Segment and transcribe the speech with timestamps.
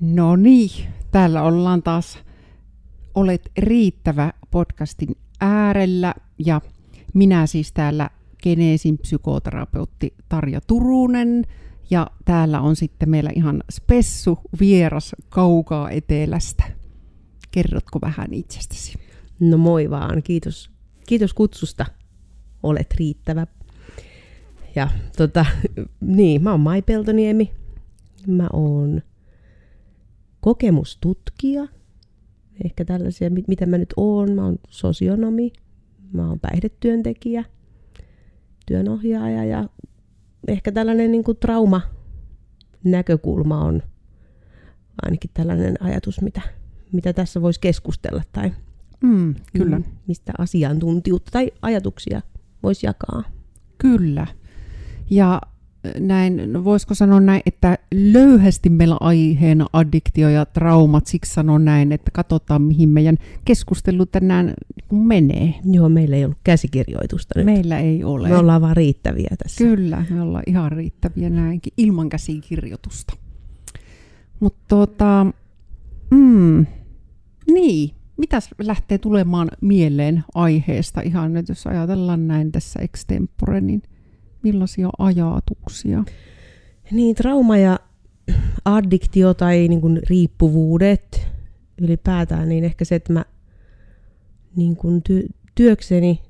[0.00, 0.70] No niin,
[1.10, 2.18] täällä ollaan taas
[3.14, 6.60] Olet riittävä podcastin äärellä ja
[7.14, 8.10] minä siis täällä
[8.42, 11.44] Geneesin psykoterapeutti Tarja Turunen
[11.90, 16.64] ja täällä on sitten meillä ihan spessu vieras kaukaa etelästä.
[17.50, 18.94] Kerrotko vähän itsestäsi?
[19.40, 20.70] No moi vaan, kiitos,
[21.06, 21.86] kiitos kutsusta.
[22.62, 23.46] Olet riittävä.
[24.74, 25.46] Ja tota,
[26.00, 27.52] niin, mä oon Mai Peltoniemi.
[28.26, 29.02] Mä oon
[30.40, 31.68] kokemustutkija.
[32.64, 34.32] Ehkä tällaisia, mitä mä nyt oon.
[34.32, 35.52] Mä oon sosionomi.
[36.12, 37.44] Mä oon päihdetyöntekijä,
[38.66, 39.68] työnohjaaja ja
[40.48, 41.80] ehkä tällainen niin kuin trauma
[42.84, 43.82] näkökulma on
[45.02, 46.40] ainakin tällainen ajatus, mitä,
[46.92, 48.52] mitä tässä voisi keskustella tai
[49.00, 49.78] Mm, kyllä.
[49.78, 52.22] Mm, mistä asiantuntijuutta tai ajatuksia
[52.62, 53.22] voisi jakaa.
[53.78, 54.26] Kyllä.
[55.10, 55.40] Ja
[55.98, 61.92] näin, no voisiko sanoa näin, että löyhästi meillä aiheena addiktio ja traumat, siksi sanon näin,
[61.92, 64.54] että katsotaan mihin meidän keskustelu tänään
[64.92, 65.54] menee.
[65.64, 67.44] Joo, meillä ei ollut käsikirjoitusta nyt.
[67.44, 68.28] Meillä ei ole.
[68.28, 69.64] Me ollaan vaan riittäviä tässä.
[69.64, 73.16] Kyllä, me ollaan ihan riittäviä näinkin, ilman käsikirjoitusta.
[74.40, 75.26] Mutta tota,
[76.10, 76.66] mm,
[77.52, 83.82] niin, mitäs lähtee tulemaan mieleen aiheesta ihan nyt, jos ajatellaan näin tässä extempore, niin
[84.42, 86.04] millaisia ajatuksia?
[86.90, 87.78] Niin, trauma ja
[88.64, 91.26] addiktio tai niin kuin riippuvuudet
[91.80, 93.24] ylipäätään, niin ehkä se, että mä
[94.56, 96.20] niin kuin ty- työkseni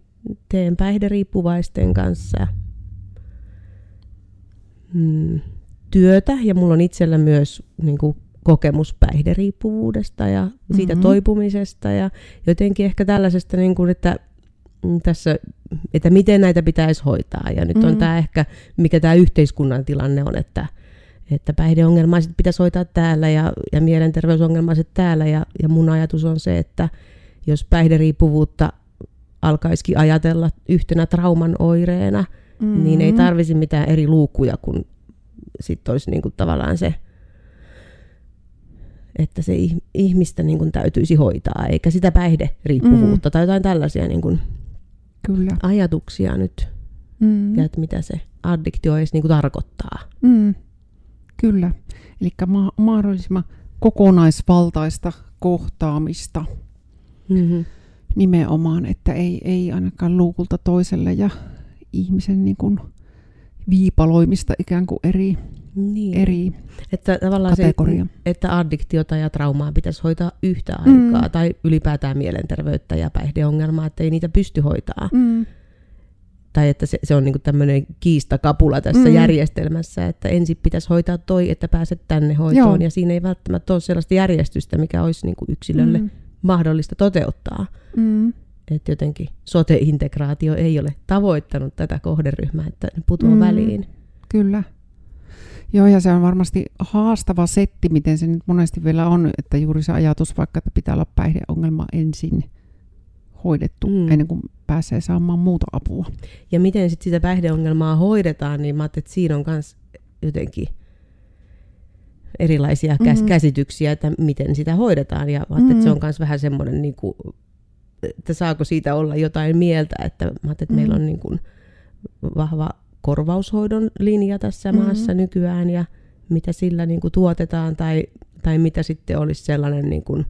[0.48, 2.47] teen päihderiippuvaisten kanssa
[4.94, 5.41] mm,
[5.91, 11.03] työtä ja mulla on itsellä myös niin kuin kokemus päihderiippuvuudesta ja siitä mm-hmm.
[11.03, 12.11] toipumisesta ja
[12.47, 14.16] jotenkin ehkä tällaisesta, niin kuin, että
[15.02, 15.38] tässä,
[15.94, 17.50] että miten näitä pitäisi hoitaa.
[17.56, 17.90] Ja nyt mm-hmm.
[17.90, 18.44] on tämä ehkä,
[18.76, 20.66] mikä tämä yhteiskunnan tilanne on, että,
[21.30, 25.26] että päihdeongelmaiset pitäisi hoitaa täällä ja, ja mielenterveysongelmaiset täällä.
[25.26, 26.88] Ja, ja mun ajatus on se, että
[27.46, 28.72] jos päihderiippuvuutta
[29.42, 32.24] alkaisikin ajatella yhtenä trauman oireena,
[32.60, 32.84] mm-hmm.
[32.84, 34.84] niin ei tarvisi mitään eri luukkuja, kun
[35.60, 36.94] sitten olisi niin kuin tavallaan se
[39.19, 39.54] että se
[39.94, 43.32] ihmistä niin kuin täytyisi hoitaa, eikä sitä päihderiippuvuutta mm.
[43.32, 44.40] tai jotain tällaisia niin kuin
[45.26, 45.56] Kyllä.
[45.62, 46.69] ajatuksia nyt,
[47.20, 47.56] mm.
[47.56, 49.98] ja että mitä se addiktio edes niin kuin tarkoittaa.
[50.20, 50.54] Mm.
[51.36, 51.70] Kyllä,
[52.20, 53.44] eli ma- mahdollisimman
[53.81, 56.44] kokonaisvaltaista kohtaamista
[57.28, 57.64] mm-hmm.
[58.16, 61.31] nimenomaan, että ei, ei ainakaan luukulta toiselle ja
[61.92, 62.81] ihmisen niin kuin
[63.70, 65.38] viipaloimista ikään kuin eri
[65.75, 66.19] niin.
[66.19, 66.53] eri
[66.92, 68.04] että tavallaan kategoria.
[68.04, 71.06] Se, että addiktiota ja traumaa pitäisi hoitaa yhtä mm.
[71.06, 75.08] aikaa, tai ylipäätään mielenterveyttä ja päihdeongelmaa, että ei niitä pysty hoitaa.
[75.12, 75.47] Mm.
[76.53, 79.14] Tai että se, se on niinku tämmöinen kiistakapula tässä mm.
[79.14, 82.76] järjestelmässä, että ensin pitäisi hoitaa toi, että pääset tänne hoitoon, Joo.
[82.76, 86.10] ja siinä ei välttämättä ole sellaista järjestystä, mikä olisi niinku yksilölle mm.
[86.42, 87.66] mahdollista toteuttaa.
[87.97, 88.32] Mm.
[88.70, 93.41] Että jotenkin sote-integraatio ei ole tavoittanut tätä kohderyhmää, että ne putoaa mm.
[93.41, 93.87] väliin.
[94.28, 94.62] Kyllä.
[95.72, 99.82] Joo, ja se on varmasti haastava setti, miten se nyt monesti vielä on, että juuri
[99.82, 102.44] se ajatus vaikka, että pitää olla päihdeongelma ensin
[103.44, 104.12] hoidettu mm.
[104.12, 106.06] ennen kuin pääsee saamaan muuta apua.
[106.53, 109.76] Ja miten sitten sitä päihdeongelmaa hoidetaan, niin mä ajattelin, että siinä on myös
[110.22, 110.66] jotenkin
[112.38, 113.26] erilaisia mm-hmm.
[113.26, 115.31] käsityksiä, että miten sitä hoidetaan.
[115.31, 115.70] Ja mä mm-hmm.
[115.70, 117.14] että se on myös vähän semmoinen, niin kuin,
[118.02, 120.76] että saako siitä olla jotain mieltä, että mä että mm-hmm.
[120.76, 121.41] meillä on niin kuin
[122.37, 122.70] vahva
[123.00, 124.84] korvaushoidon linja tässä mm-hmm.
[124.84, 125.84] maassa nykyään ja
[126.28, 128.05] mitä sillä niin kuin tuotetaan tai,
[128.43, 130.27] tai mitä sitten olisi sellainen niin kuin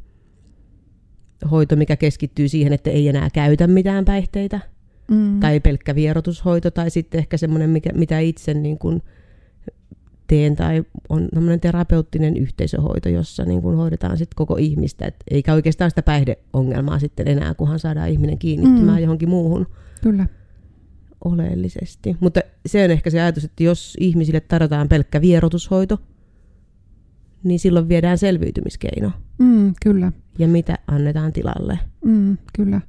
[1.51, 4.61] hoito, mikä keskittyy siihen, että ei enää käytä mitään päihteitä
[5.11, 5.41] mm.
[5.41, 9.03] tai pelkkä vierotushoito tai sitten ehkä semmoinen, mikä, mitä itse niin kuin
[10.27, 15.55] teen tai on tämmöinen terapeuttinen yhteisöhoito, jossa niin kuin hoidetaan sitten koko ihmistä, Et eikä
[15.55, 19.03] oikeastaan sitä päihdeongelmaa sitten enää, kunhan saadaan ihminen kiinnittymään mm.
[19.03, 19.67] johonkin muuhun.
[20.03, 20.27] Kyllä
[21.25, 22.17] oleellisesti.
[22.21, 25.99] Mutta se on ehkä se ajatus, että jos ihmisille tarjotaan pelkkä vierotushoito,
[27.45, 29.13] niin silloin viedään selviytymiskeino.
[29.39, 30.13] Mm, kyllä.
[30.39, 31.79] Ja mitä annetaan tilalle.
[32.05, 32.81] Mm, kyllä.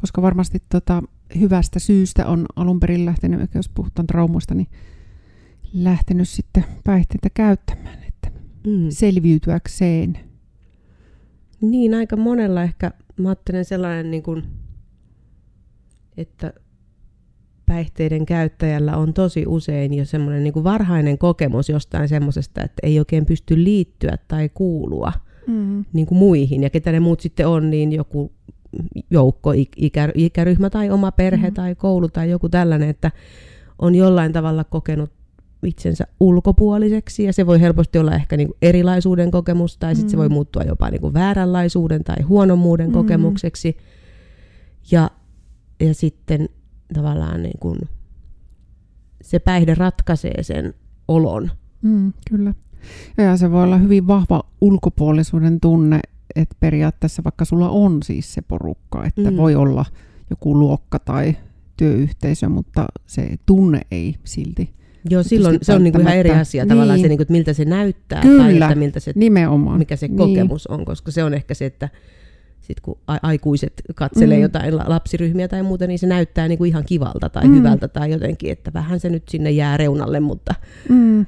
[0.00, 1.02] Koska varmasti tota,
[1.40, 4.68] hyvästä syystä on alun perin lähtenyt, jos puhutaan traumoista, niin
[5.72, 8.30] lähtenyt sitten päihteitä käyttämään, että
[8.66, 8.86] mm.
[8.90, 10.18] selviytyäkseen.
[11.60, 14.42] Niin, aika monella ehkä, mä ajattelen sellainen, niin kuin,
[16.16, 16.52] että
[17.66, 23.26] päihteiden käyttäjällä on tosi usein jo semmoinen niin varhainen kokemus jostain semmoisesta, että ei oikein
[23.26, 25.12] pysty liittyä tai kuulua
[25.46, 25.84] mm.
[25.92, 26.62] niin kuin muihin.
[26.62, 28.32] Ja ketä ne muut sitten on, niin joku
[29.10, 31.54] joukko, ikä, ikäryhmä tai oma perhe mm.
[31.54, 33.10] tai koulu tai joku tällainen, että
[33.78, 35.12] on jollain tavalla kokenut
[35.66, 40.10] itsensä ulkopuoliseksi ja se voi helposti olla ehkä niin kuin erilaisuuden kokemus tai sitten mm.
[40.10, 42.92] se voi muuttua jopa niin kuin vääränlaisuuden tai huonommuuden mm.
[42.92, 43.76] kokemukseksi.
[44.90, 45.10] Ja,
[45.80, 46.48] ja sitten
[46.94, 47.78] tavallaan niin kuin
[49.22, 50.74] se päihde ratkaisee sen
[51.08, 51.50] olon.
[51.82, 52.54] Mm, kyllä.
[53.18, 56.00] Ja se voi olla hyvin vahva ulkopuolisuuden tunne,
[56.36, 59.36] että periaatteessa vaikka sulla on siis se porukka, että mm.
[59.36, 59.84] voi olla
[60.30, 61.36] joku luokka tai
[61.76, 64.76] työyhteisö, mutta se tunne ei silti.
[65.10, 66.68] Joo, silloin se on niinku ihan eri asia niin.
[66.68, 69.78] tavallaan se, niinku, että miltä se näyttää Kyllä, tai että miltä se, nimenomaan.
[69.78, 70.16] mikä se niin.
[70.16, 71.88] kokemus on, koska se on ehkä se, että
[72.66, 74.42] sit kun aikuiset katselee mm.
[74.42, 77.54] jotain lapsiryhmiä tai muuta, niin se näyttää niinku ihan kivalta tai mm.
[77.54, 80.54] hyvältä tai jotenkin, että vähän se nyt sinne jää reunalle, mutta,
[80.88, 81.26] mm.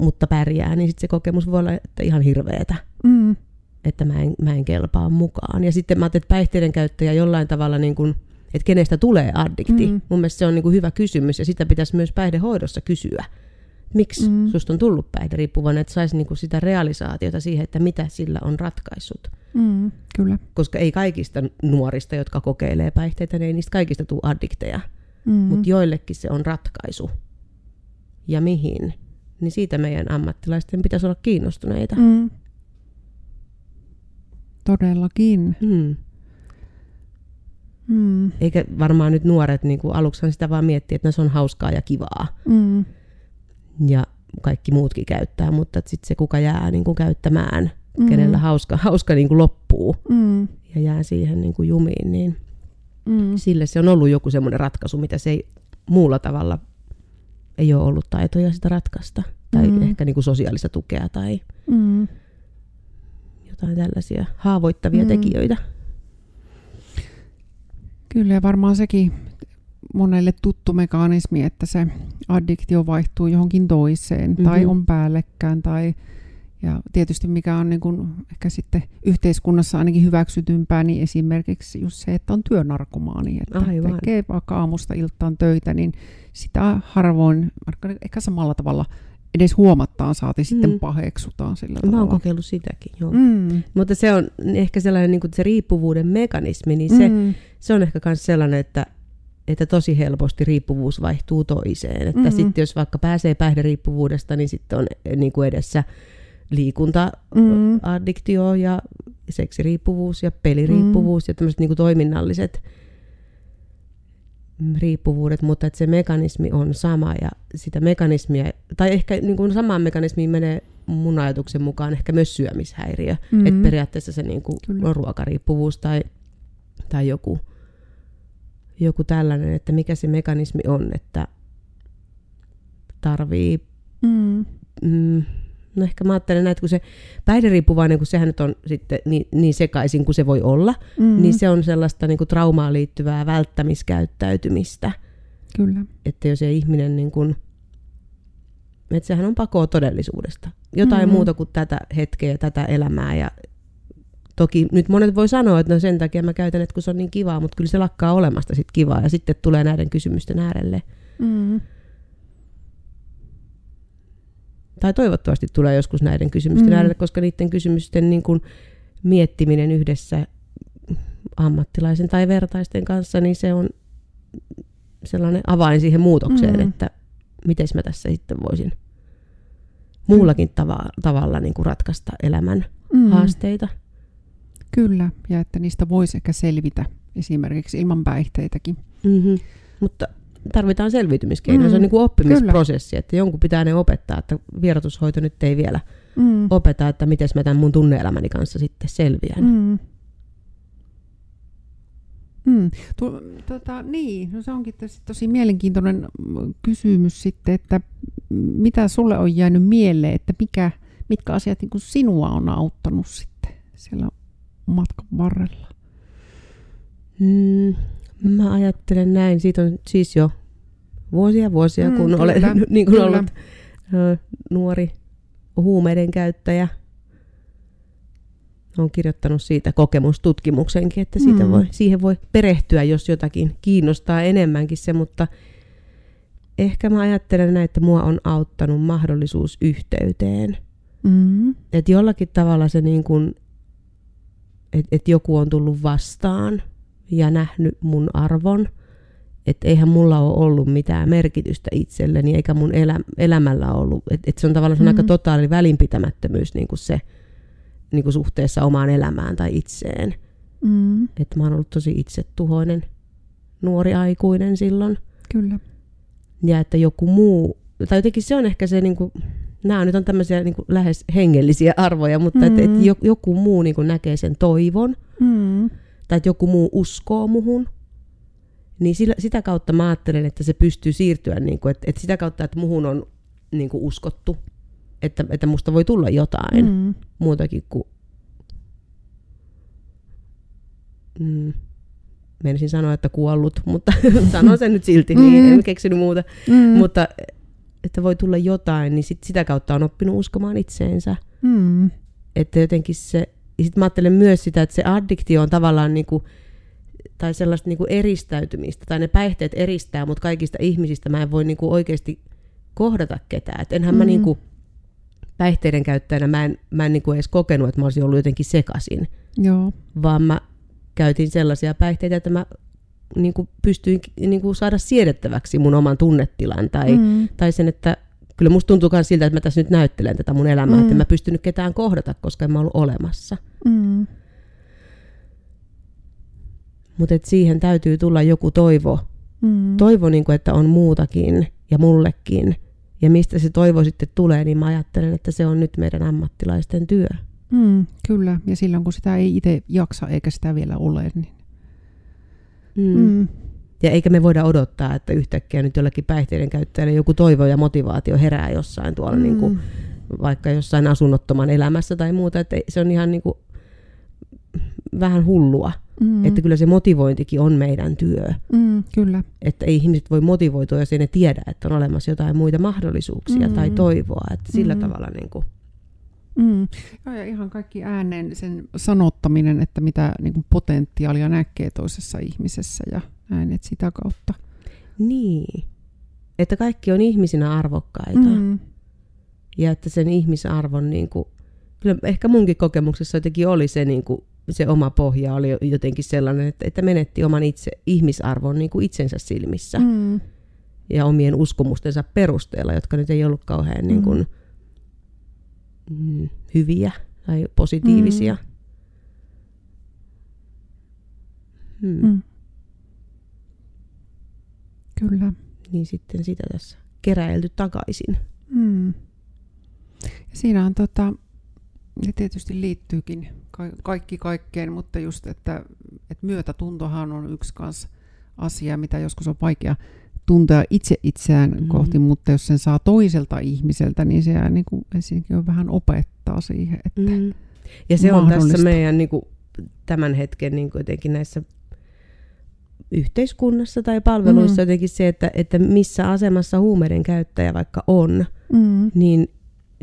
[0.00, 2.74] mutta pärjää, niin sit se kokemus voi olla että ihan hirveetä.
[3.04, 3.36] Mm.
[3.84, 5.64] Että mä en, mä en kelpaa mukaan.
[5.64, 8.14] Ja sitten mä ajattelin, että päihteiden käyttäjä jollain tavalla niin kuin,
[8.54, 9.86] että kenestä tulee addikti.
[9.86, 10.00] Mm.
[10.08, 13.24] Mun mielestä se on niin kuin hyvä kysymys ja sitä pitäisi myös päihdehoidossa kysyä.
[13.94, 14.48] Miksi mm.
[14.48, 18.60] susta on tullut päihderiippuvainen, että saisi niin kuin sitä realisaatiota siihen, että mitä sillä on
[18.60, 19.30] ratkaissut.
[19.54, 20.38] Mm, kyllä.
[20.54, 24.80] Koska ei kaikista nuorista, jotka kokeilee päihteitä, niin ei niistä kaikista tule addikteja.
[25.24, 25.32] Mm.
[25.32, 27.10] Mutta joillekin se on ratkaisu.
[28.28, 28.94] Ja mihin?
[29.40, 31.96] Niin siitä meidän ammattilaisten pitäisi olla kiinnostuneita.
[31.96, 32.30] Mm.
[34.64, 35.56] Todellakin.
[35.60, 35.96] Mm.
[37.86, 38.32] Mm.
[38.40, 41.70] Eikä varmaan nyt nuoret niin kuin aluksi sitä vaan miettiä, että no se on hauskaa
[41.70, 42.26] ja kivaa.
[42.48, 42.84] Mm.
[43.88, 44.06] Ja
[44.42, 48.08] kaikki muutkin käyttää, mutta sitten se kuka jää niin kuin käyttämään, mm.
[48.08, 50.48] kenellä hauska, hauska niin kuin loppuu mm.
[50.74, 52.36] ja jää siihen niin kuin jumiin, niin
[53.04, 53.36] mm.
[53.36, 55.46] sille se on ollut joku semmoinen ratkaisu, mitä se ei
[55.90, 56.58] muulla tavalla
[57.58, 59.22] ei ole ollut taitoja sitä ratkaista.
[59.50, 59.82] Tai mm.
[59.82, 62.08] ehkä niin kuin sosiaalista tukea tai mm.
[63.50, 65.08] jotain tällaisia haavoittavia mm.
[65.08, 65.56] tekijöitä.
[68.08, 69.12] Kyllä ja varmaan sekin
[69.94, 71.86] monelle tuttu mekanismi, että se
[72.28, 74.44] addiktio vaihtuu johonkin toiseen mm-hmm.
[74.44, 75.94] tai on päällekkäin tai
[76.62, 82.14] ja tietysti mikä on niin kuin ehkä sitten yhteiskunnassa ainakin hyväksytympää, niin esimerkiksi just se,
[82.14, 83.94] että on työnarkomaani, että Aivan.
[83.94, 85.92] tekee vaikka aamusta iltaan töitä, niin
[86.32, 87.52] sitä harvoin,
[88.02, 88.84] ehkä samalla tavalla
[89.34, 90.44] edes huomattaan, saati mm.
[90.44, 91.96] sitten paheksutaan sillä tavalla.
[91.96, 93.12] Mä oon kokeillut sitäkin, joo.
[93.12, 93.62] Mm.
[93.74, 97.34] Mutta se on ehkä sellainen niin kuin se riippuvuuden mekanismi, niin se, mm.
[97.60, 98.86] se on ehkä myös sellainen, että,
[99.48, 102.08] että tosi helposti riippuvuus vaihtuu toiseen.
[102.08, 102.30] Että mm.
[102.30, 105.84] sitten jos vaikka pääsee päihderiippuvuudesta, niin sitten on eh, niin kuin edessä
[106.50, 108.60] liikunta-addiktio mm.
[108.60, 108.82] ja
[109.28, 111.30] seksiriippuvuus ja peliriippuvuus mm.
[111.30, 112.62] ja tämmöiset niin kuin toiminnalliset
[114.78, 118.44] riippuvuudet, mutta että se mekanismi on sama ja sitä mekanismia,
[118.76, 123.12] tai ehkä niin kuin samaan mekanismiin menee mun ajatuksen mukaan ehkä myös syömishäiriö.
[123.12, 123.46] Mm-hmm.
[123.46, 126.00] Että periaatteessa se niin kuin on ruokariippuvuus tai,
[126.88, 127.40] tai joku,
[128.80, 131.28] joku tällainen, että mikä se mekanismi on, että
[133.00, 133.60] tarvii
[134.02, 134.44] mm.
[134.82, 135.22] Mm,
[135.76, 136.80] No ehkä mä ajattelen näin, että kun se
[137.24, 141.22] päihderiippuvainen, kun sehän nyt on sitten niin, niin sekaisin kuin se voi olla, mm.
[141.22, 144.92] niin se on sellaista niin kuin traumaan liittyvää välttämiskäyttäytymistä.
[145.56, 145.84] Kyllä.
[146.06, 147.36] Että jos ei ihminen niin kuin,
[148.90, 150.50] että sehän on pakoa todellisuudesta.
[150.76, 151.12] Jotain mm.
[151.12, 153.14] muuta kuin tätä hetkeä ja tätä elämää.
[153.14, 153.30] Ja
[154.36, 156.96] toki nyt monet voi sanoa, että no sen takia mä käytän, että kun se on
[156.96, 160.82] niin kivaa, mutta kyllä se lakkaa olemasta sit kivaa ja sitten tulee näiden kysymysten äärelle.
[161.18, 161.60] Mm
[164.84, 166.76] tai toivottavasti tulee joskus näiden kysymysten mm.
[166.76, 168.42] äärelle, koska niiden kysymysten niin kuin
[169.02, 170.26] miettiminen yhdessä
[171.36, 173.68] ammattilaisen tai vertaisten kanssa, niin se on
[175.04, 176.68] sellainen avain siihen muutokseen, mm.
[176.68, 176.90] että
[177.46, 178.72] miten mä tässä sitten voisin
[180.06, 183.10] muullakin tava- tavalla niin kuin ratkaista elämän mm.
[183.10, 183.68] haasteita.
[184.74, 186.84] Kyllä, ja että niistä voisi ehkä selvitä
[187.16, 188.76] esimerkiksi ilman päihteitäkin.
[189.04, 189.38] Mm-hmm.
[189.80, 190.08] Mutta
[190.52, 191.68] tarvitaan selviytymiskeinoja.
[191.68, 192.98] Mm, se on mm, niin kuin oppimisprosessi, kyllä.
[192.98, 195.80] että jonkun pitää ne opettaa, että vierotushoito nyt ei vielä
[196.16, 196.46] mm.
[196.50, 199.44] opeta, että miten mä tämän mun tunneelämäni kanssa sitten selviän.
[199.44, 199.78] Mm.
[202.44, 202.70] Mm.
[202.96, 206.06] Tu, tota, niin, no se onkin tosi, tosi mielenkiintoinen
[206.62, 207.80] kysymys sitten, että
[208.30, 210.70] mitä sulle on jäänyt mieleen, että mikä,
[211.08, 214.08] mitkä asiat niin kuin sinua on auttanut sitten siellä
[214.66, 215.68] matkan varrella?
[217.20, 217.74] Mm,
[218.24, 219.40] Mä ajattelen näin.
[219.40, 220.30] Siitä on siis jo
[221.12, 223.26] vuosia vuosia, mm, kun kyllä, olen niin kuin ollut
[223.94, 224.16] ö,
[224.50, 224.90] nuori
[225.56, 226.68] huumeiden käyttäjä.
[228.78, 231.50] Olen kirjoittanut siitä kokemustutkimuksenkin, että siitä mm.
[231.50, 235.26] voi, siihen voi perehtyä, jos jotakin kiinnostaa enemmänkin se, mutta
[236.58, 240.56] ehkä mä ajattelen näin, että mua on auttanut mahdollisuus yhteyteen.
[241.02, 241.54] Mm.
[241.72, 243.34] Että jollakin tavalla se niin kuin,
[244.74, 246.62] että et joku on tullut vastaan–
[247.10, 248.68] ja nähnyt mun arvon
[249.46, 254.02] että eihän mulla ole ollut mitään merkitystä itselleni, eikä mun elä, elämällä ollut.
[254.10, 254.86] Että et se on tavallaan mm.
[254.86, 257.00] aika totaali välinpitämättömyys niin kuin se
[257.92, 260.14] niin kuin suhteessa omaan elämään tai itseen.
[260.60, 261.04] Mm.
[261.04, 262.84] Että mä oon ollut tosi itsetuhoinen
[263.62, 264.98] nuori aikuinen silloin.
[265.32, 265.58] Kyllä.
[266.42, 267.56] Ja että joku muu,
[267.88, 269.12] tai jotenkin se on ehkä se, niin kuin,
[269.64, 272.44] nämä nyt on tämmöisiä niin kuin lähes hengellisiä arvoja, mutta mm.
[272.44, 275.70] että, että joku muu niin kuin näkee sen toivon, Mm.
[276.08, 277.68] tai että joku muu uskoo muhun,
[278.78, 282.16] niin sillä, sitä kautta mä ajattelen, että se pystyy siirtyä, niin kuin, että, että sitä
[282.16, 283.06] kautta, että muhun on
[283.52, 284.36] niin kuin uskottu,
[285.02, 286.94] että, että musta voi tulla jotain Mm.
[287.18, 287.84] muutakin kuin...
[291.20, 291.52] Mm,
[292.44, 293.92] menisin sanoa, että kuollut, mutta
[294.32, 295.52] sanon sen nyt silti, niin Mm.
[295.52, 296.22] en keksinyt muuta.
[296.48, 296.54] Mm.
[296.56, 297.08] Mutta
[297.84, 301.16] että voi tulla jotain, niin sit sitä kautta on oppinut uskomaan itseensä.
[301.42, 301.90] Mm.
[302.36, 303.18] Että jotenkin se,
[303.58, 306.24] ja sitten mä ajattelen myös sitä, että se addiktio on tavallaan niinku,
[307.18, 311.72] tai sellaista niinku eristäytymistä, tai ne päihteet eristää, mutta kaikista ihmisistä mä en voi niinku
[311.72, 312.20] oikeasti
[312.74, 313.60] kohdata ketään.
[313.60, 313.98] Et enhän mm.
[313.98, 314.08] mä Mm.
[314.08, 314.38] niinku,
[315.36, 319.08] päihteiden käyttäjänä mä en, mä en niinku edes kokenut, että mä olisin ollut jotenkin sekasin,
[319.38, 319.72] Joo.
[320.02, 320.40] vaan mä
[320.94, 322.46] käytin sellaisia päihteitä, että mä
[323.16, 327.28] niinku pystyin niinku saada siedettäväksi mun oman tunnetilan tai, Mm.
[327.36, 327.96] tai sen, että
[328.36, 330.82] kyllä musta tuntuu myös siltä, että mä tässä nyt näyttelen tätä mun elämää, mm.
[330.82, 333.36] että en mä pystynyt ketään kohdata, koska en mä ollut olemassa.
[333.64, 334.06] Mm.
[336.98, 339.00] Mutta siihen täytyy tulla joku toivo.
[339.40, 339.76] Mm.
[339.76, 342.56] Toivo, niin kuin, että on muutakin ja mullekin.
[343.02, 346.86] Ja mistä se toivo sitten tulee, niin mä ajattelen, että se on nyt meidän ammattilaisten
[346.86, 347.06] työ.
[347.50, 347.86] Mm.
[348.06, 348.40] Kyllä.
[348.46, 351.28] Ja silloin kun sitä ei itse jaksa eikä sitä vielä ole, niin...
[352.76, 352.98] Mm.
[352.98, 353.28] Mm.
[353.82, 358.18] Ja eikä me voida odottaa, että yhtäkkiä nyt jollakin päihteiden käyttäjälle joku toivo ja motivaatio
[358.18, 359.22] herää jossain tuolla, mm.
[359.22, 359.58] niin kuin,
[360.22, 362.40] vaikka jossain asunnottoman elämässä tai muuta.
[362.40, 363.34] Että se on ihan niin kuin,
[365.00, 365.72] vähän hullua.
[366.00, 366.24] Mm.
[366.24, 368.26] Että kyllä se motivointikin on meidän työ.
[368.52, 368.84] Mm.
[368.94, 369.22] Kyllä.
[369.42, 373.48] Että ei ihmiset voi motivoitua, jos ei ne tiedä, että on olemassa jotain muita mahdollisuuksia
[373.48, 373.54] Mm.
[373.54, 374.26] tai toivoa.
[374.34, 374.80] Että sillä Mm.
[374.80, 375.44] tavalla niin kuin,
[376.36, 376.68] Mm.
[377.06, 382.84] Joo, ja ihan kaikki ääneen sen sanottaminen, että mitä niin kuin potentiaalia näkee toisessa ihmisessä
[382.92, 383.00] ja
[383.30, 384.34] näin, että sitä kautta.
[384.98, 385.64] niin.
[386.38, 388.18] Että kaikki on ihmisinä arvokkaita.
[388.20, 388.58] Mm.
[389.58, 391.24] Ja että sen ihmisarvon, niin kuin,
[391.80, 396.46] kyllä ehkä munkin kokemuksessa jotenkin oli se, niin kuin, se oma pohja oli jotenkin sellainen,
[396.46, 400.20] että, että menetti oman itse, ihmisarvon niin kuin itsensä silmissä Mm.
[400.90, 404.26] ja omien uskomustensa perusteella, jotka nyt ei ollut kauhean niin kuin,
[405.90, 406.92] mm, hyviä
[407.26, 408.36] tai positiivisia.
[411.82, 412.06] Mm.
[412.06, 412.22] Mm.
[414.98, 415.32] Kyllä.
[415.72, 418.16] Niin sitten sitä tässä keräilty takaisin.
[418.48, 418.86] Mm.
[420.02, 421.12] Ja siinä on tota,
[422.06, 425.64] ja tietysti liittyykin ka- kaikki kaikkeen, mutta just, että,
[426.10, 427.88] että myötätuntohan on yksi kans
[428.36, 429.76] asia, mitä joskus on vaikea
[430.26, 431.60] tuntea itse itseään Mhm.
[431.62, 431.68] mm.
[431.68, 436.40] kohti, mutta jos sen saa toiselta ihmiseltä, niin se niin kuin, siinäkin on vähän opettaa
[436.40, 437.10] siihen, että mm.
[437.10, 437.32] Mm.
[437.88, 439.22] Ja se on tässä meidän niin kuin,
[439.86, 441.42] tämän hetken niin kuin jotenkin näissä
[442.90, 444.62] yhteiskunnassa tai palveluissa Mm.
[444.62, 448.90] jotenkin se, että, että missä asemassa huumeiden käyttäjä vaikka on, mm.
[448.94, 449.28] niin,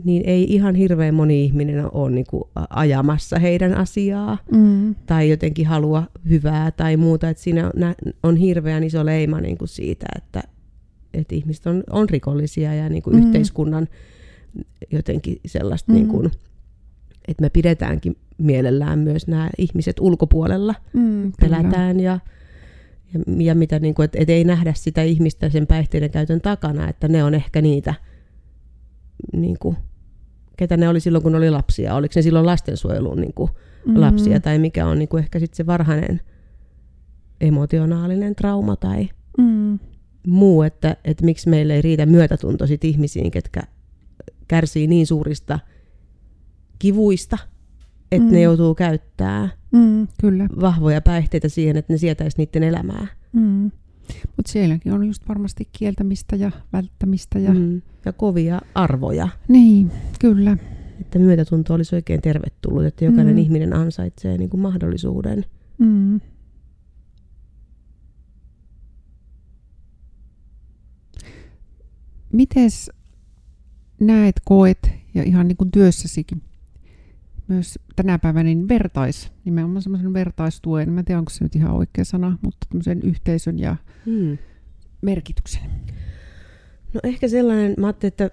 [0.04, 4.96] niin ei ihan hirveän moni ihminen ole niin kuin ajamassa heidän asiaa Mm.
[5.06, 7.30] tai jotenkin halua hyvää tai muuta.
[7.30, 7.74] Että siinä on,
[8.24, 10.44] on hirveän iso leima niin kuin siitä, että,
[11.14, 13.24] että ihmiset on, on rikollisia ja niin kuin Mm.
[13.26, 13.88] yhteiskunnan
[14.92, 15.96] jotenkin sellaista, Mm.
[15.96, 16.32] niin kuin,
[17.28, 20.76] että me pidetäänkin mielellään myös nämä ihmiset ulkopuolella.
[20.94, 21.32] Mm.
[21.42, 22.20] Pelätään ja,
[23.14, 26.90] ja, ja mitä, niin kuin, että, että ei nähdä sitä ihmistä sen päihteiden käytön takana,
[26.90, 27.94] että ne on ehkä niitä,
[29.34, 29.76] niin kuin,
[30.62, 31.96] ketä ne oli silloin, kun ne oli lapsia.
[31.96, 33.52] Oliko ne silloin lastensuojelun niin kuin,
[33.86, 34.02] Mm.
[34.02, 36.22] lapsia tai mikä on niin kuin ehkä sitten se varhainen
[37.42, 39.80] emotionaalinen trauma tai Mm.
[40.28, 43.62] muu, että, että miksi meille ei riitä myötätunto sit ihmisiin, ketkä
[44.48, 45.60] kärsii niin suurista
[46.80, 47.38] kivuista,
[48.12, 48.34] että Mm.
[48.34, 50.08] ne joutuu käyttää Mm.
[50.22, 50.48] Kyllä.
[50.62, 53.08] vahvoja päihteitä siihen, että ne sietäisi niiden elämää.
[53.34, 53.72] Mm.
[54.38, 57.40] Mutta sielläkin on just varmasti kieltämistä ja välttämistä.
[57.40, 57.54] Ja...
[57.54, 57.82] Mm.
[58.06, 59.28] Ja kovia arvoja.
[59.48, 60.58] Niin, kyllä.
[61.02, 63.40] Että myötätunto olisi oikein tervetullut, että jokainen Mm.
[63.42, 65.46] ihminen ansaitsee niin kuin mahdollisuuden.
[65.78, 66.20] Mm.
[72.34, 72.92] Mites
[74.00, 76.42] näet, koet ja ihan niin kuin työssäsikin
[77.54, 81.72] myös tänä päivänä niin vertais, nimenomaan semmoisen vertaistuen, mä en tiedä onko se nyt ihan
[81.72, 84.38] oikea sana, mutta tämmöisen yhteisön ja Mm.
[85.02, 85.62] merkityksen.
[86.94, 88.32] No ehkä sellainen, mä ajattelin, että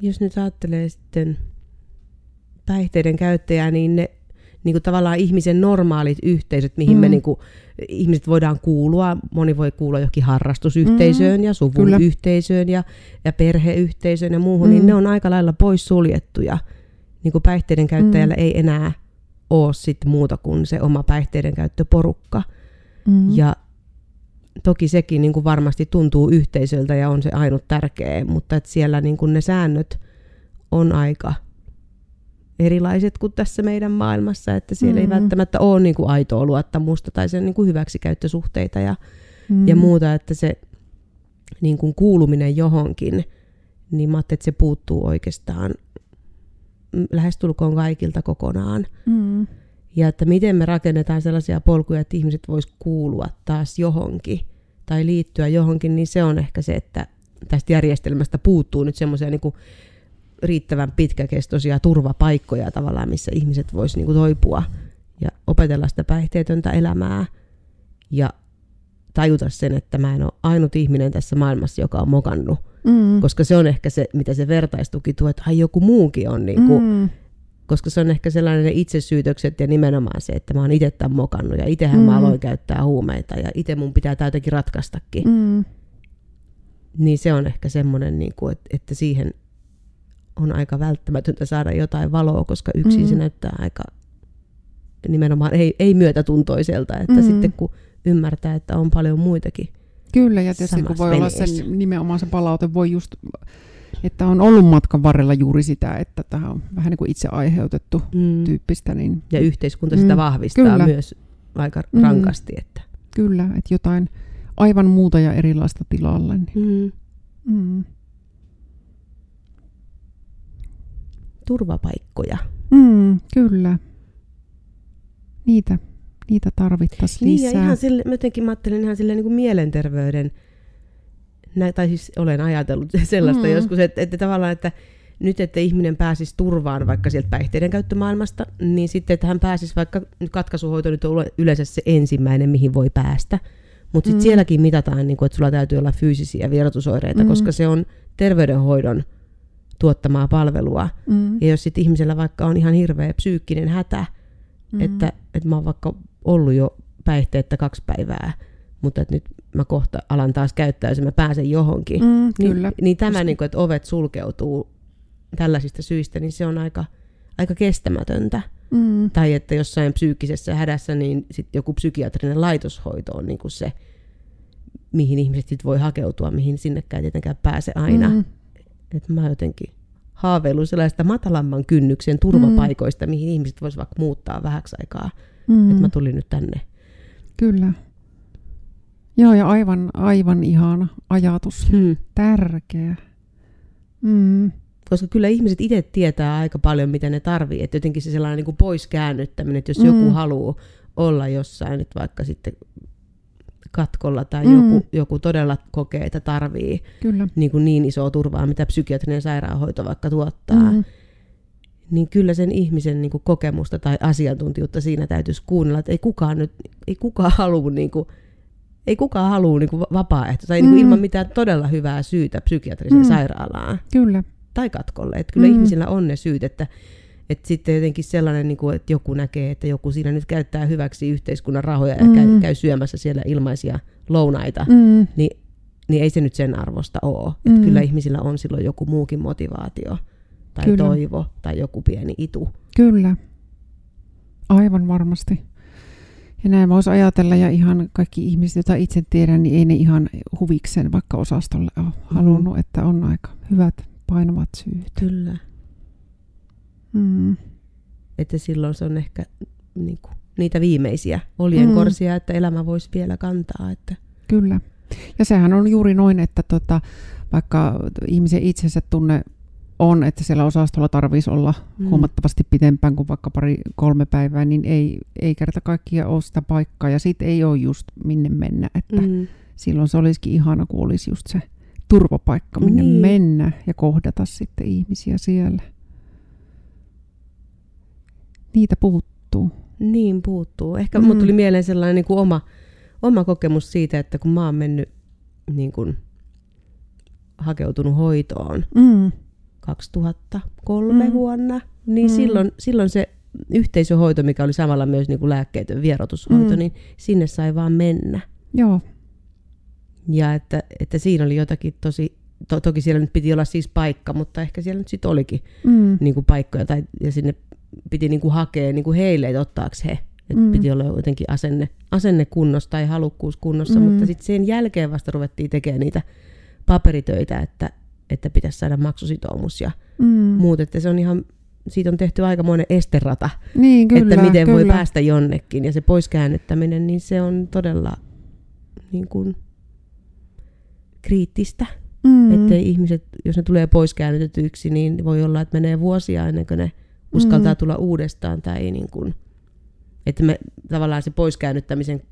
[0.00, 1.38] jos nyt ajattelee sitten
[2.66, 4.10] päihteiden käyttäjää, niin ne,
[4.64, 7.00] niin kuin tavallaan ihmisen normaalit yhteisöt, mihin mm.
[7.00, 7.38] me niin kuin,
[7.88, 9.16] ihmiset voidaan kuulua.
[9.34, 11.44] Moni voi kuulua johonkin harrastusyhteisöön mm.
[11.44, 11.96] ja suvun Kyllä.
[11.96, 12.84] yhteisöön ja,
[13.24, 14.86] ja perheyhteisöön ja muuhun, niin mm.
[14.86, 16.58] niin ne on aika lailla poissuljettuja.
[17.24, 18.42] Niin kuin päihteiden käyttäjällä mm.
[18.42, 18.92] ei enää
[19.50, 22.42] ole sit muuta kuin se oma päihteiden käyttöporukka.
[23.06, 23.36] Mm.
[23.36, 23.56] Ja
[24.62, 29.00] toki sekin niin kuin varmasti tuntuu yhteisöltä ja on se ainut tärkeä, mutta että siellä
[29.00, 30.00] niin kuin ne säännöt
[30.70, 31.34] on aika
[32.58, 35.00] erilaiset kuin tässä meidän maailmassa, että siellä mm.
[35.00, 38.94] ei välttämättä ole niin kuin aitoa luottamusta tai sen niin kuin hyväksikäyttösuhteita ja,
[39.48, 39.68] mm.
[39.68, 40.52] ja muuta, että se
[41.60, 43.24] niin kuin kuuluminen johonkin,
[43.90, 45.74] niin mä että se puuttuu oikeastaan
[47.12, 48.86] lähestulkoon kaikilta kokonaan.
[49.06, 49.46] Mm.
[49.96, 54.40] Ja että miten me rakennetaan sellaisia polkuja, että ihmiset vois kuulua taas johonkin
[54.86, 57.06] tai liittyä johonkin, niin se on ehkä se, että
[57.48, 59.40] tästä järjestelmästä puuttuu nyt semmoisia niin
[60.42, 64.62] riittävän pitkäkestoisia turvapaikkoja tavallaan, missä ihmiset vois niin toipua
[65.20, 67.26] ja opetella sitä päihteetöntä elämää
[68.10, 68.30] ja
[69.14, 72.58] tajuta sen, että mä en ole ainut ihminen tässä maailmassa, joka on mokannut.
[72.84, 73.20] Mm.
[73.20, 76.66] Koska se on ehkä se, mitä se vertaistuki tuo, että ai joku muukin on niin
[76.66, 77.08] kuin, mm
[77.70, 81.58] koska se on ehkä sellainen itsesyytökset ja nimenomaan se, että mä oon itse tämän mokannut
[81.58, 82.06] ja itsehän mm.
[82.06, 85.28] mä aloin käyttää huumeita ja itse mun pitää tämä jotenkin ratkaistakin.
[85.28, 85.64] Mm.
[86.98, 89.34] Niin se on ehkä semmoinen, niin kuin, että, että siihen
[90.36, 93.08] on aika välttämätöntä saada jotain valoa, koska yksin mm.
[93.08, 93.82] se näyttää aika
[95.08, 97.22] nimenomaan ei, ei myötätuntoiselta, että mm.
[97.22, 97.70] sitten kun
[98.04, 99.68] ymmärtää, että on paljon muitakin
[100.12, 101.44] Kyllä, ja tietysti kun voi veneessä.
[101.44, 103.14] olla sen nimenomaan se palaute voi just
[104.04, 108.02] että on ollut matkan varrella juuri sitä, että tämä on vähän niin kuin itse aiheutettu
[108.14, 108.44] mm.
[108.44, 108.94] tyyppistä.
[108.94, 109.22] Niin...
[109.32, 110.86] Ja yhteiskunta sitä mm, vahvistaa kyllä.
[110.86, 111.14] myös
[111.54, 112.02] aika mm.
[112.02, 112.52] rankasti.
[112.58, 112.82] Että...
[113.14, 114.08] Kyllä, että jotain
[114.56, 116.38] aivan muuta ja erilaista tilalle.
[116.38, 116.92] Niin.
[117.44, 117.54] Mm.
[117.54, 117.84] Mm.
[121.46, 122.38] Turvapaikkoja.
[122.70, 123.78] Mm, kyllä.
[125.46, 125.78] Niitä,
[126.30, 127.50] niitä tarvittaisiin lisää.
[127.50, 130.30] Niin, ja ihan sille, jotenkin mä ajattelen ihan silleen niin kuin mielenterveyden
[131.54, 133.52] nä, tai siis olen ajatellut sellaista mm.
[133.52, 134.72] joskus, että, että tavallaan, että
[135.18, 140.00] nyt, että ihminen pääsisi turvaan vaikka sieltä päihteiden käyttömaailmasta, niin sitten, että hän pääsisi vaikka,
[140.20, 143.38] nyt katkaisuhoito nyt on yleensä se ensimmäinen, mihin voi päästä,
[143.92, 144.22] mutta sitten mm.
[144.22, 147.28] sielläkin mitataan, niin kuin, että sulla täytyy olla fyysisiä vierotusoireita, mm.
[147.28, 149.02] koska se on terveydenhoidon
[149.78, 150.88] tuottamaa palvelua.
[151.06, 151.38] Mm.
[151.40, 154.04] Ja jos sitten ihmisellä vaikka on ihan hirveä psyykkinen hätä,
[154.72, 154.80] mm.
[154.80, 158.32] että, että mä oon vaikka ollut jo päihteettä kaksi päivää,
[158.80, 162.04] mutta että nyt mä kohta alan taas käyttää, jos mä pääsen johonkin.
[162.04, 162.72] Mm, niin, kyllä.
[162.82, 164.68] niin tämä, niin kuin, että ovet sulkeutuu
[165.36, 166.84] tällaisista syistä, niin se on aika,
[167.38, 168.42] aika kestämätöntä.
[168.70, 169.10] Mm.
[169.10, 173.72] Tai että jossain psyykkisessä hädässä, niin sitten joku psykiatrinen laitoshoito on niin kuin se,
[174.92, 178.08] mihin ihmiset sit voi hakeutua, mihin sinnekään tietenkään pääse aina.
[178.08, 178.24] Mm.
[178.94, 179.70] Että mä jotenkin
[180.14, 183.10] haaveilun sellaista matalamman kynnyksen turvapaikoista, mm.
[183.10, 185.10] mihin ihmiset voisivat vaikka muuttaa vähäksi aikaa.
[185.46, 185.70] Mm.
[185.70, 186.60] Että mä tulin nyt tänne.
[187.36, 187.72] Kyllä.
[189.16, 191.70] Joo, ja aivan, aivan ihana ajatus.
[191.72, 191.96] Hmm.
[192.14, 192.96] Tärkeä.
[194.00, 194.52] Mm.
[194.90, 197.62] Koska kyllä ihmiset itse tietää aika paljon, mitä ne tarvii.
[197.62, 199.86] Että jotenkin se sellainen niin kuin poiskäännyttäminen, että jos mm.
[199.86, 200.54] joku haluaa
[200.96, 202.52] olla jossain nyt vaikka sitten
[203.70, 204.54] katkolla tai mm.
[204.54, 207.28] joku, joku todella kokee, että tarvii kyllä.
[207.34, 210.84] Niin, kuin niin isoa turvaa, mitä psykiatrinen sairaanhoito vaikka tuottaa, mm.
[211.90, 216.38] Niin kyllä sen ihmisen niin kuin kokemusta tai asiantuntijuutta siinä täytyisi kuunnella, että ei kukaan
[216.38, 216.52] nyt,
[216.86, 218.06] ei kukaan halua niin kuin
[218.86, 220.84] ei kukaan halua niin kuin vapaaehtoista tai niin kuin mm.
[220.84, 223.08] ilman mitään todella hyvää syytä psykiatriseen mm.
[223.08, 223.80] sairaalaan.
[223.92, 224.24] Kyllä.
[224.54, 225.16] Tai katkolle.
[225.16, 225.52] Että kyllä mm.
[225.52, 226.66] ihmisillä on ne syyt, että,
[227.30, 231.08] että sitten jotenkin sellainen, niin kuin, että joku näkee, että joku siinä nyt käyttää hyväksi
[231.08, 232.14] yhteiskunnan rahoja ja mm.
[232.14, 235.06] käy, käy syömässä siellä ilmaisia lounaita, mm.
[235.16, 235.38] niin,
[235.88, 237.32] niin ei se nyt sen arvosta ole.
[237.44, 237.54] Mm.
[237.54, 239.96] Että kyllä ihmisillä on silloin joku muukin motivaatio
[240.54, 240.84] tai kyllä.
[240.84, 242.48] toivo tai joku pieni itu.
[242.76, 243.16] Kyllä.
[244.48, 245.50] Aivan varmasti.
[246.44, 250.08] Ja näin voisi ajatella, ja ihan kaikki ihmiset, joita itse tiedän, niin ei ne ihan
[250.40, 252.16] huviksen vaikka osastolle ole mm-hmm.
[252.16, 254.90] halunnut, että on aika hyvät painavat syyt.
[255.00, 255.36] Kyllä.
[256.92, 257.36] Mm.
[258.18, 259.22] Että silloin se on ehkä
[259.74, 262.16] niin kuin, niitä viimeisiä oljenkorsia, mm.
[262.16, 263.70] että elämä voisi vielä kantaa.
[263.70, 263.96] Että.
[264.28, 264.60] Kyllä.
[265.18, 266.80] Ja sehän on juuri noin, että tota,
[267.32, 269.22] vaikka ihmisen itsensä tunne
[269.80, 271.88] on, että siellä osastolla tarvitsisi olla mm.
[271.88, 276.90] huomattavasti pitempään kuin vaikka pari kolme päivää, niin ei, ei kerta kaikkia ole sitä paikkaa
[276.90, 278.70] ja sitten ei ole just minne mennä.
[278.74, 279.26] Että mm.
[279.56, 281.42] Silloin se olisikin ihana, kun olisi just se
[281.88, 283.00] turvapaikka, minne niin.
[283.00, 285.62] mennä ja kohdata sitten ihmisiä siellä.
[288.54, 289.50] Niitä puuttuu.
[289.78, 290.76] Niin puuttuu.
[290.76, 291.18] Ehkä mm.
[291.18, 292.40] tuli mieleen sellainen niin kuin oma,
[293.02, 294.88] oma kokemus siitä, että kun mä oon mennyt
[295.52, 295.96] niin kuin,
[297.38, 299.12] hakeutunut hoitoon, mm
[299.74, 301.12] 2003 mm.
[301.12, 302.16] vuonna, niin mm.
[302.16, 303.08] silloin, silloin se
[303.54, 306.58] yhteisöhoito, mikä oli samalla myös niin kuin lääkkeetön vierotushoito, Mm.
[306.58, 308.20] niin sinne sai vaan mennä.
[308.54, 308.80] Joo.
[310.08, 312.16] Ja että, että siinä oli jotakin tosi,
[312.48, 315.98] to, toki siellä nyt piti olla siis paikka, mutta ehkä siellä nyt sitten olikin Mm.
[316.00, 317.34] niin kuin paikkoja, tai, ja sinne
[317.90, 319.92] piti niin kuin hakea niin kuin heille, että ottaako he.
[320.30, 320.52] Että Mm.
[320.52, 323.86] piti olla jotenkin asenne, asenne kunnossa tai halukkuus kunnossa, Mm.
[323.86, 326.02] mutta sitten sen jälkeen vasta ruvettiin tekemään niitä
[326.66, 327.70] paperitöitä, että,
[328.10, 330.06] että pitäisi saada maksusitoumus ja Mm.
[330.06, 330.60] muut.
[330.60, 331.24] Että se on ihan,
[331.68, 334.56] siitä on tehty aikamoinen esterata, Niin, kyllä, että miten kyllä.
[334.58, 335.64] voi päästä jonnekin.
[335.64, 337.96] Ja se poiskäännyttäminen, niin se on todella
[338.92, 339.36] niin kuin,
[341.02, 341.66] kriittistä.
[342.04, 342.32] Mm.
[342.34, 346.72] Ettei ihmiset, jos ne tulee poiskäännytetyiksi, niin voi olla, että menee vuosia ennen kuin ne
[347.12, 347.56] uskaltaa Mm.
[347.56, 348.42] tulla uudestaan.
[348.42, 349.14] Tai niin kuin,
[350.06, 352.02] että me tavallaan se poiskäännyttämisen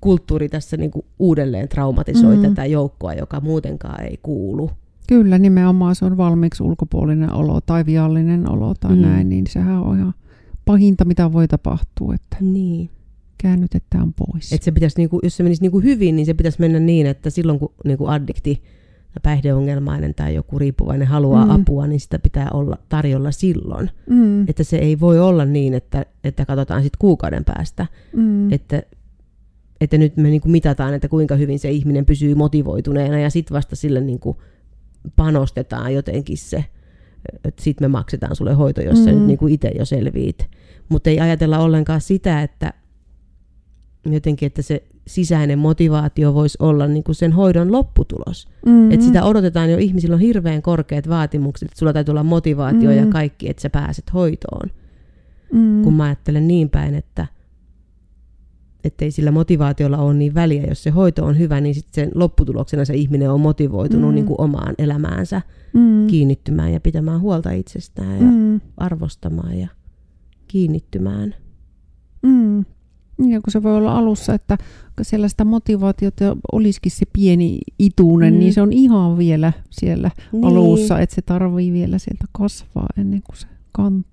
[0.00, 2.42] kulttuuri tässä niin kuin uudelleen traumatisoi Mm.
[2.42, 4.70] tätä joukkoa, joka muutenkaan ei kuulu.
[5.10, 9.02] Kyllä, nimenomaan se on valmiiksi ulkopuolinen olo tai viallinen olo tai Mm.
[9.02, 10.14] näin, niin sehän on ihan
[10.64, 12.90] pahinta, mitä voi tapahtua, että Niin.
[13.38, 14.52] käännytetään pois.
[14.52, 17.30] Et se pitäisi, niinku, jos se menisi niinku hyvin, niin se pitäisi mennä niin, että
[17.30, 18.54] silloin kun niinku addikti
[19.12, 21.50] tai päihdeongelmainen tai joku riippuvainen haluaa Mm.
[21.50, 23.90] apua, niin sitä pitää olla tarjolla silloin.
[24.10, 24.48] mm.
[24.48, 28.52] Että se ei voi olla niin, että, että katsotaan sitten kuukauden päästä, mm.
[28.52, 28.82] että,
[29.80, 33.76] että nyt me niinku mitataan, että kuinka hyvin se ihminen pysyy motivoituneena ja sitten vasta
[33.76, 34.36] sille niinku
[35.16, 36.64] panostetaan jotenkin se,
[37.44, 39.04] että sitten me maksetaan sulle hoito, jos mm.
[39.04, 39.16] sä Mm.
[39.18, 40.50] nyt niinku itse jo selviit.
[40.88, 42.72] Mutta ei ajatella ollenkaan sitä, että
[44.06, 48.48] jotenkin, että se sisäinen motivaatio voisi olla niinku sen hoidon lopputulos.
[48.66, 48.90] mm.
[48.90, 52.96] Että sitä odotetaan jo, ihmisillä on hirveän korkeat vaatimukset, että sulla täytyy olla motivaatio Mm.
[52.96, 54.70] ja kaikki, että sä pääset hoitoon
[55.52, 55.82] mm.
[55.82, 57.26] kun mä ajattelen niin päin, että
[59.00, 60.64] ei sillä motivaatiolla ole niin väliä.
[60.68, 64.14] Jos se hoito on hyvä, niin sitten sen lopputuloksena se ihminen on motivoitunut Mm.
[64.14, 66.06] niin kuin omaan elämäänsä mm.
[66.06, 68.60] kiinnittymään ja pitämään huolta itsestään ja mm.
[68.76, 69.68] Arvostamaan ja
[70.48, 71.34] kiinnittymään.
[72.22, 72.64] Mm.
[73.18, 74.58] Niin, kun se voi olla alussa, että
[75.02, 78.38] siellä sitä motivaatiota olisikin se pieni itunen, Mm.
[78.40, 80.44] niin se on ihan vielä siellä Niin.
[80.44, 84.10] alussa, että se tarvii vielä sieltä kasvaa ennen kuin se kantaa.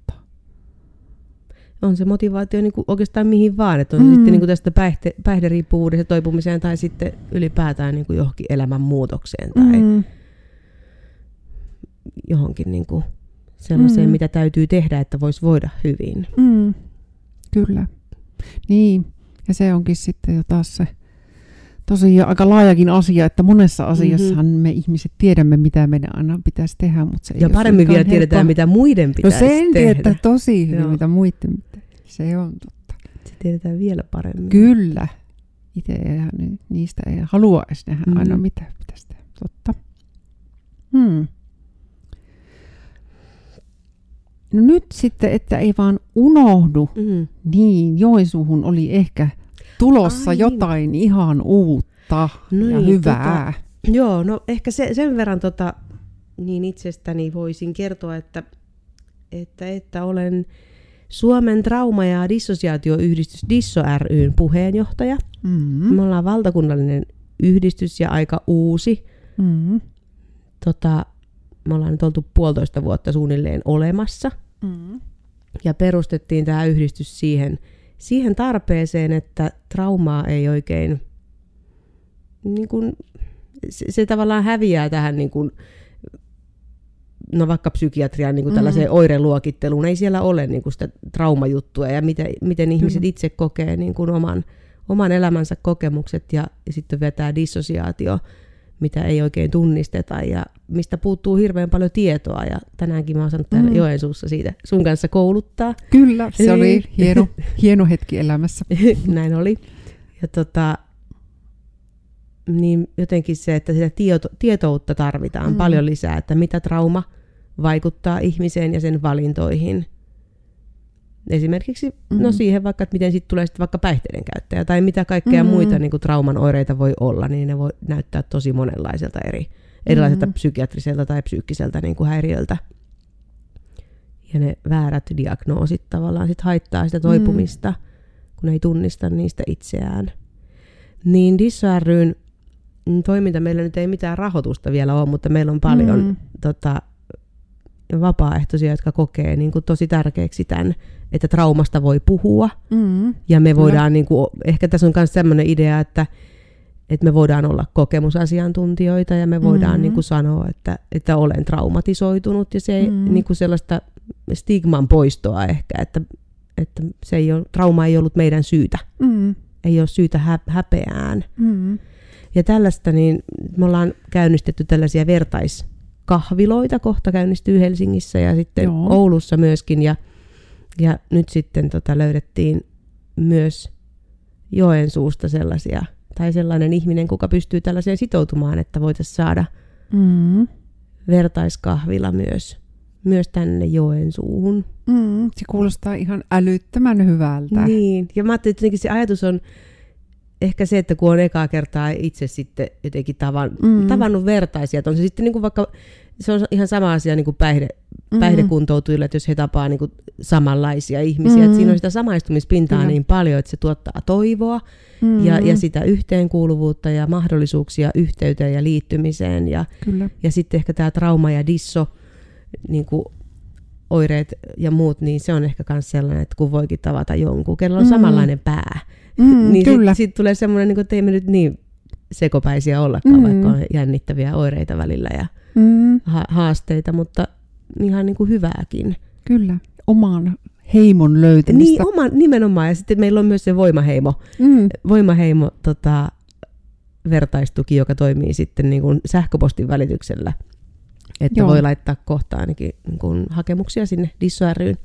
[1.82, 4.10] On se motivaatio niin kuin oikeastaan mihin vaan, että on Mm.
[4.14, 9.80] sitten niin kuin tästä päihte, päihderiippuvuudesta toipumiseen tai sitten ylipäätään niin kuin johonkin elämänmuutokseen tai
[9.82, 10.04] mm.
[12.30, 13.04] Johonkin niin kuin
[13.58, 14.12] sellaiseen, Mm.
[14.12, 16.28] mitä täytyy tehdä, että voisi voida hyvin.
[16.38, 16.74] Mm.
[17.54, 17.88] Kyllä.
[18.70, 19.06] Niin,
[19.48, 20.88] ja se onkin sitten jo taas se
[21.86, 24.60] tosiaan aika laajakin asia, että monessa asiassahan mm-hmm.
[24.62, 28.38] me ihmiset tiedämme, mitä meidän aina pitäisi tehdä, mutta se Ja paremmin vielä suinkaan tiedetään,
[28.38, 28.48] helppoa.
[28.48, 29.94] mitä muiden No pitäisi sen tehdä.
[29.94, 30.92] tietää tosi hyvin, Joo.
[30.92, 31.64] mitä muiden.
[32.18, 33.10] Se on totta.
[33.26, 34.50] Se tiedetään vielä paremmin.
[34.50, 35.08] Kyllä.
[35.76, 38.18] Itse eihän ni- niistä ei halua edes nähdä Mhm.
[38.18, 39.24] aina, mitä pitäisi tehdä.
[39.40, 39.74] Totta.
[40.98, 41.28] Hmm.
[44.54, 47.28] No nyt sitten, että ei vaan unohdu, Mm.
[47.44, 49.30] niin Joensuuhun oli ehkä
[49.80, 53.54] tulossa Ai Ai jotain ihan uutta No ja niin, hyvää.
[53.88, 55.74] Joo, no ehkä se, sen verran tota,
[56.38, 58.44] niin itsestäni voisin kertoa, että,
[59.32, 60.46] että, että olen
[61.10, 65.18] Suomen trauma- ja dissosiaatioyhdistys Disso ryn puheenjohtaja.
[65.44, 65.96] Mm.
[65.96, 67.06] Me ollaan valtakunnallinen
[67.44, 69.06] yhdistys ja aika uusi.
[69.38, 69.82] Mm.
[70.66, 71.06] Tota,
[71.68, 74.32] me ollaan nyt oltu puolitoista vuotta suunnilleen olemassa.
[74.64, 75.02] Mm.
[75.64, 77.60] Ja perustettiin tämä yhdistys siihen,
[77.98, 81.02] siihen tarpeeseen, että traumaa ei oikein,
[82.44, 82.94] niin kuin,
[83.70, 85.52] se, se tavallaan häviää tähän niin kuin,
[87.34, 92.02] no vaikka psykiatrian niin kuin tällaiseen oireluokitteluun, ei siellä ole niin kuin sitä traumajuttua ja
[92.02, 93.10] miten, miten ihmiset Kyllä.
[93.10, 94.46] itse kokee niin kuin oman,
[94.90, 98.20] oman elämänsä kokemukset ja, ja sitten vielä tämä dissosiaatio,
[98.80, 103.50] mitä ei oikein tunnisteta ja mistä puuttuu hirveän paljon tietoa ja tänäänkin mä oon saanut
[103.50, 103.74] täällä Mm.
[103.74, 103.78] mm.
[103.78, 105.76] Joensuussa siitä sun kanssa kouluttaa.
[105.90, 106.84] Kyllä, se oli Niin.
[106.98, 107.28] hieno,
[107.62, 108.66] hieno hetki elämässä.
[109.08, 109.56] Näin oli.
[110.22, 110.78] Ja tota,
[112.48, 115.52] niin jotenkin se, että sitä tieto, tietoutta tarvitaan Mm.
[115.52, 115.58] mm.
[115.58, 117.04] paljon lisää, että mitä trauma
[117.62, 119.86] vaikuttaa ihmiseen ja sen valintoihin.
[121.30, 122.22] Esimerkiksi Mm.
[122.22, 125.50] no siihen vaikka, että miten sitten tulee sitten vaikka päihteiden käyttäjä tai mitä kaikkea Mm.
[125.50, 125.54] mm.
[125.54, 129.48] muita niin kuin trauman oireita voi olla, niin ne voi näyttää tosi monenlaiselta eri,
[129.86, 130.34] erilaiselta Mm.
[130.34, 132.58] psykiatriselta tai psyykkiseltä niin kuin häiriöltä.
[134.34, 137.74] Ja ne väärät diagnoosit tavallaan sit haittaa sitä toipumista,
[138.36, 140.12] kun ei tunnista niistä itseään.
[141.06, 142.16] Niin Disso ryn mm,
[143.06, 146.16] toiminta, meillä nyt ei mitään rahoitusta vielä ole, mutta meillä on paljon Mm.
[146.42, 146.82] tota,
[148.00, 150.76] vapaaehtoisia, jotka kokee niin kuin tosi tärkeäksi tämän,
[151.12, 152.50] että traumasta voi puhua.
[152.70, 153.16] Mm.
[153.30, 156.06] Ja me voidaan, niin kuin, ehkä tässä on myös sellainen idea, että,
[156.90, 159.82] että me voidaan olla kokemusasiantuntijoita ja me voidaan Mhm.
[159.82, 163.14] niin kuin sanoa, että, että olen traumatisoitunut ja se ei Mhm.
[163.14, 163.82] niin kuin sellaista
[164.34, 166.02] stigman poistoa ehkä, että,
[166.58, 168.78] että se ei ole, trauma ei ollut meidän syytä.
[169.00, 169.36] Mm.
[169.64, 171.24] Ei ole syytä hä- häpeään.
[171.38, 171.80] Mm.
[172.36, 173.24] Ja tällaista, niin
[173.58, 178.88] me ollaan käynnistetty tällaisia vertaiskahviloita, kohta käynnistyy Helsingissä ja sitten Joo.
[178.94, 179.82] Oulussa myöskin.
[179.82, 179.96] Ja,
[180.80, 182.62] ja nyt sitten tota löydettiin
[183.16, 183.70] myös
[184.52, 185.82] Joensuusta sellaisia,
[186.16, 189.46] tai sellainen ihminen, kuka pystyy tällaiseen sitoutumaan, että voitaisiin saada
[189.94, 190.48] Mm.
[191.08, 192.58] vertaiskahvila myös,
[193.04, 194.66] myös tänne Joensuuhun.
[194.88, 195.32] Mm.
[195.36, 197.66] Se kuulostaa ihan älyttömän hyvältä.
[197.66, 199.42] Niin, ja mä ajattelin, että se ajatus on
[200.42, 203.68] ehkä se, että kun on ekaa kertaa itse sitten jotenkin tavan, Mm.
[203.68, 203.88] mm.
[203.88, 205.68] tavannut vertaisia, että on se sitten niin kuin vaikka,
[206.20, 207.68] se on ihan sama asia niin kuin päihde,
[208.12, 208.20] Mm.
[208.20, 211.44] päihdekuntoutujille, että jos he tapaa niin kuin samanlaisia ihmisiä, mm.
[211.44, 212.92] että siinä on sitä samaistumispintaa Kyllä.
[212.92, 214.62] niin paljon, että se tuottaa toivoa
[215.02, 215.26] Mm.
[215.26, 220.10] ja, ja sitä yhteenkuuluvuutta ja mahdollisuuksia yhteyteen ja liittymiseen ja, Kyllä.
[220.24, 221.88] ja sitten ehkä tämä trauma ja disso,
[222.68, 223.06] niin kuin
[223.90, 227.80] oireet ja muut, niin se on ehkä myös sellainen, että kun voikin tavata jonkun, kenellä
[227.80, 227.90] on Mm.
[227.90, 228.80] samanlainen pää,
[229.18, 229.94] Mm, niin kyllä.
[229.94, 231.60] sitten sit tulee semmoinen, niin että ei me nyt niin
[232.12, 233.24] sekopäisiä ollakaan, Mm.
[233.24, 235.26] vaikka on jännittäviä oireita välillä ja
[235.56, 236.02] Mm.
[236.04, 237.28] ha- haasteita, mutta
[237.84, 238.96] ihan niin kuin hyvääkin.
[239.26, 239.58] Kyllä.
[239.88, 240.38] Oman
[240.74, 241.72] heimon löytämistä.
[241.84, 242.68] Niin, oma, nimenomaan.
[242.68, 244.70] Ja sitten meillä on myös se voimaheimo, Mm.
[244.88, 246.10] voimaheimo tota,
[247.10, 250.34] vertaistuki, joka toimii sitten niin kuin sähköpostin välityksellä.
[251.22, 251.48] Että Joo.
[251.50, 254.76] voi laittaa kohta ainakin niin kuin hakemuksia sinne Disso ryn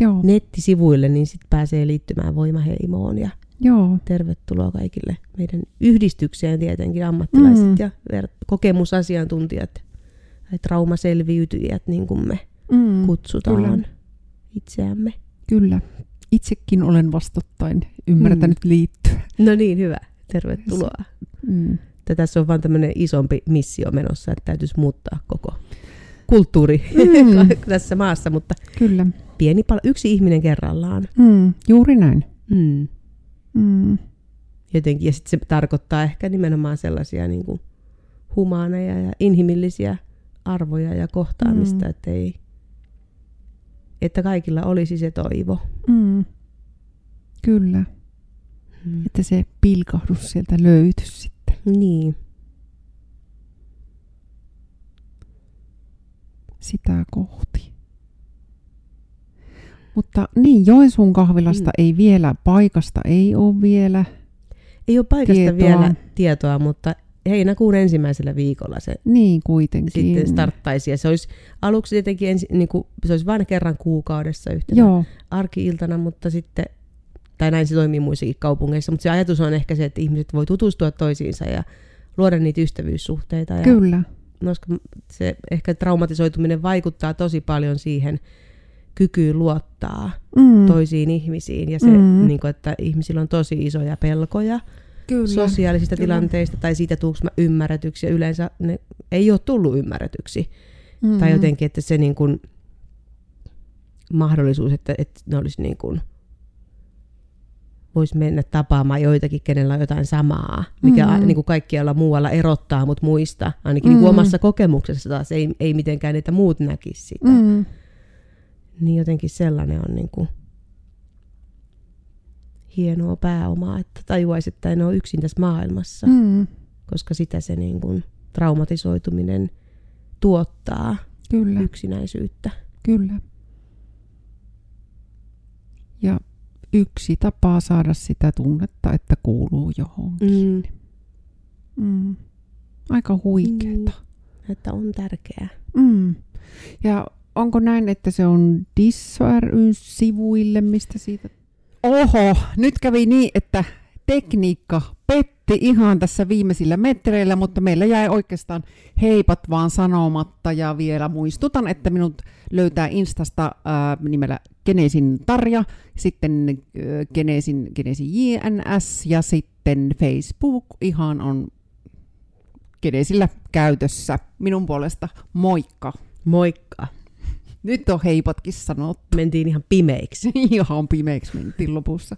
[0.00, 0.20] Joo.
[0.22, 3.18] nettisivuille, niin sitten pääsee liittymään voimaheimoon.
[3.18, 3.28] Ja
[3.60, 3.98] Joo.
[4.04, 7.74] tervetuloa kaikille meidän yhdistykseen tietenkin ammattilaiset Mm.
[7.78, 9.70] ja ver- kokemusasiantuntijat
[10.50, 12.38] tai traumaselviytyjät, niin kuin me
[12.72, 13.06] Mm.
[13.06, 13.88] kutsutaan Kyllä.
[14.56, 15.12] itseämme.
[15.46, 15.80] Kyllä.
[16.32, 18.68] Itsekin olen vastottain ymmärtänyt Mm.
[18.68, 19.20] liittyä.
[19.38, 19.96] No niin, hyvä.
[20.32, 21.04] Tervetuloa.
[21.46, 21.78] Mm.
[22.16, 25.54] Tässä on vaan tämmöinen isompi missio menossa, että täytyisi muuttaa koko
[26.26, 27.48] kulttuuri Mm.
[27.68, 29.06] tässä maassa, mutta Kyllä.
[29.38, 31.04] pieni pala, yksi ihminen kerrallaan.
[31.18, 31.54] Mm.
[31.68, 32.24] Juuri näin.
[32.50, 32.88] Mm.
[33.58, 33.98] Mm.
[34.74, 37.60] Jotenkin, ja sitten se tarkoittaa ehkä nimenomaan sellaisia niin kuin
[38.36, 39.96] humaaneja ja inhimillisiä
[40.44, 41.90] arvoja ja kohtaamista, Mm.
[41.90, 42.34] että, ei,
[44.02, 45.58] että kaikilla olisi se toivo.
[45.88, 46.24] Mm.
[47.42, 47.84] Kyllä.
[48.84, 49.06] Mm.
[49.06, 51.56] Että se pilkahdus sieltä löytyisi sitten.
[51.64, 52.16] Niin.
[56.60, 57.67] sitä kohti.
[59.98, 61.84] Mutta niin, Joensuun kahvilasta Mm.
[61.84, 64.04] ei vielä, paikasta ei ole vielä.
[64.88, 65.58] Ei ole paikasta Tietoa.
[65.68, 66.94] vielä tietoa, mutta
[67.28, 69.92] heinäkuun ensimmäisellä viikolla se Niin kuitenkin.
[70.02, 70.90] sitten starttaisi.
[70.90, 71.28] Ja se olisi
[71.62, 76.64] aluksi tietenkin ensi, niin kuin, se olisi vain kerran kuukaudessa yhtenä Joo, arki-iltana, mutta sitten,
[77.38, 80.46] tai näin se toimii muissakin kaupungeissa, mutta se ajatus on ehkä se, että ihmiset voi
[80.46, 81.62] tutustua toisiinsa ja
[82.16, 83.54] luoda niitä ystävyyssuhteita.
[83.54, 84.02] Ja kyllä.
[84.44, 84.66] koska
[85.12, 88.20] se ehkä traumatisoituminen vaikuttaa tosi paljon siihen
[88.98, 90.66] kykyyn luottaa Mm.
[90.66, 92.26] toisiin ihmisiin ja se, Mm.
[92.26, 94.60] niin kuin, että ihmisillä on tosi isoja pelkoja
[95.06, 95.26] Kyllä.
[95.26, 96.06] sosiaalisista Kyllä.
[96.14, 98.80] tilanteista tai siitä tuuks mä ymmärretyksi ja yleensä ne
[99.12, 100.50] ei ole tullut ymmärretyksi.
[101.00, 101.18] mm.
[101.18, 102.40] Tai jotenkin, että se niin kuin
[104.12, 106.00] mahdollisuus, että, että ne olisi niin kuin
[107.94, 111.12] voisi mennä tapaamaan joitakin, kenellä on jotain samaa, mikä Mm.
[111.20, 111.26] mm.
[111.26, 113.52] niin kuin kaikkialla muualla erottaa mut muista.
[113.64, 113.94] Ainakin mm.
[113.94, 114.18] niin kuin Mm.
[114.18, 117.28] omassa kokemuksessa taas ei, ei mitenkään niitä muut näkisi sitä.
[117.28, 117.64] Mm.
[118.80, 120.28] Niin jotenkin sellainen on niin kuin
[122.76, 126.46] hienoa pääomaa, että tajuaisi, että en ole yksin tässä maailmassa, mm.
[126.90, 129.50] Koska sitä se niin kuin traumatisoituminen
[130.20, 130.96] tuottaa
[131.30, 132.50] Kyllä, yksinäisyyttä.
[132.82, 133.20] kyllä.
[136.02, 136.20] Ja
[136.72, 140.64] yksi tapa saada sitä tunnetta, että kuuluu johonkin.
[141.76, 141.84] Mm.
[141.84, 142.16] Mm.
[142.90, 143.92] Aika huikeeta.
[144.48, 145.48] Että on tärkeää.
[145.76, 146.14] Mm.
[146.84, 151.28] Ja onko näin, että se on Disso ryn sivuille, mistä siitä...
[151.82, 153.64] Oho, nyt kävi niin, että
[154.06, 158.62] tekniikka petti ihan tässä viimeisillä metreillä, mutta meillä jäi oikeastaan
[159.02, 165.64] heipat vaan sanomatta ja vielä muistutan, että minut löytää Instasta ää, nimellä Genesin Tarja,
[165.96, 171.48] sitten ää, Genesin, Genesin JNS ja sitten Facebook ihan on
[172.82, 174.18] Genesillä käytössä.
[174.38, 175.92] Minun puolesta moikka.
[176.24, 176.86] Moikka.
[177.68, 179.16] Nyt on heipotkin sanottu.
[179.16, 180.32] Mentiin ihan pimeiksi.
[180.50, 182.16] Ihan pimeäksi mentiin lopussa.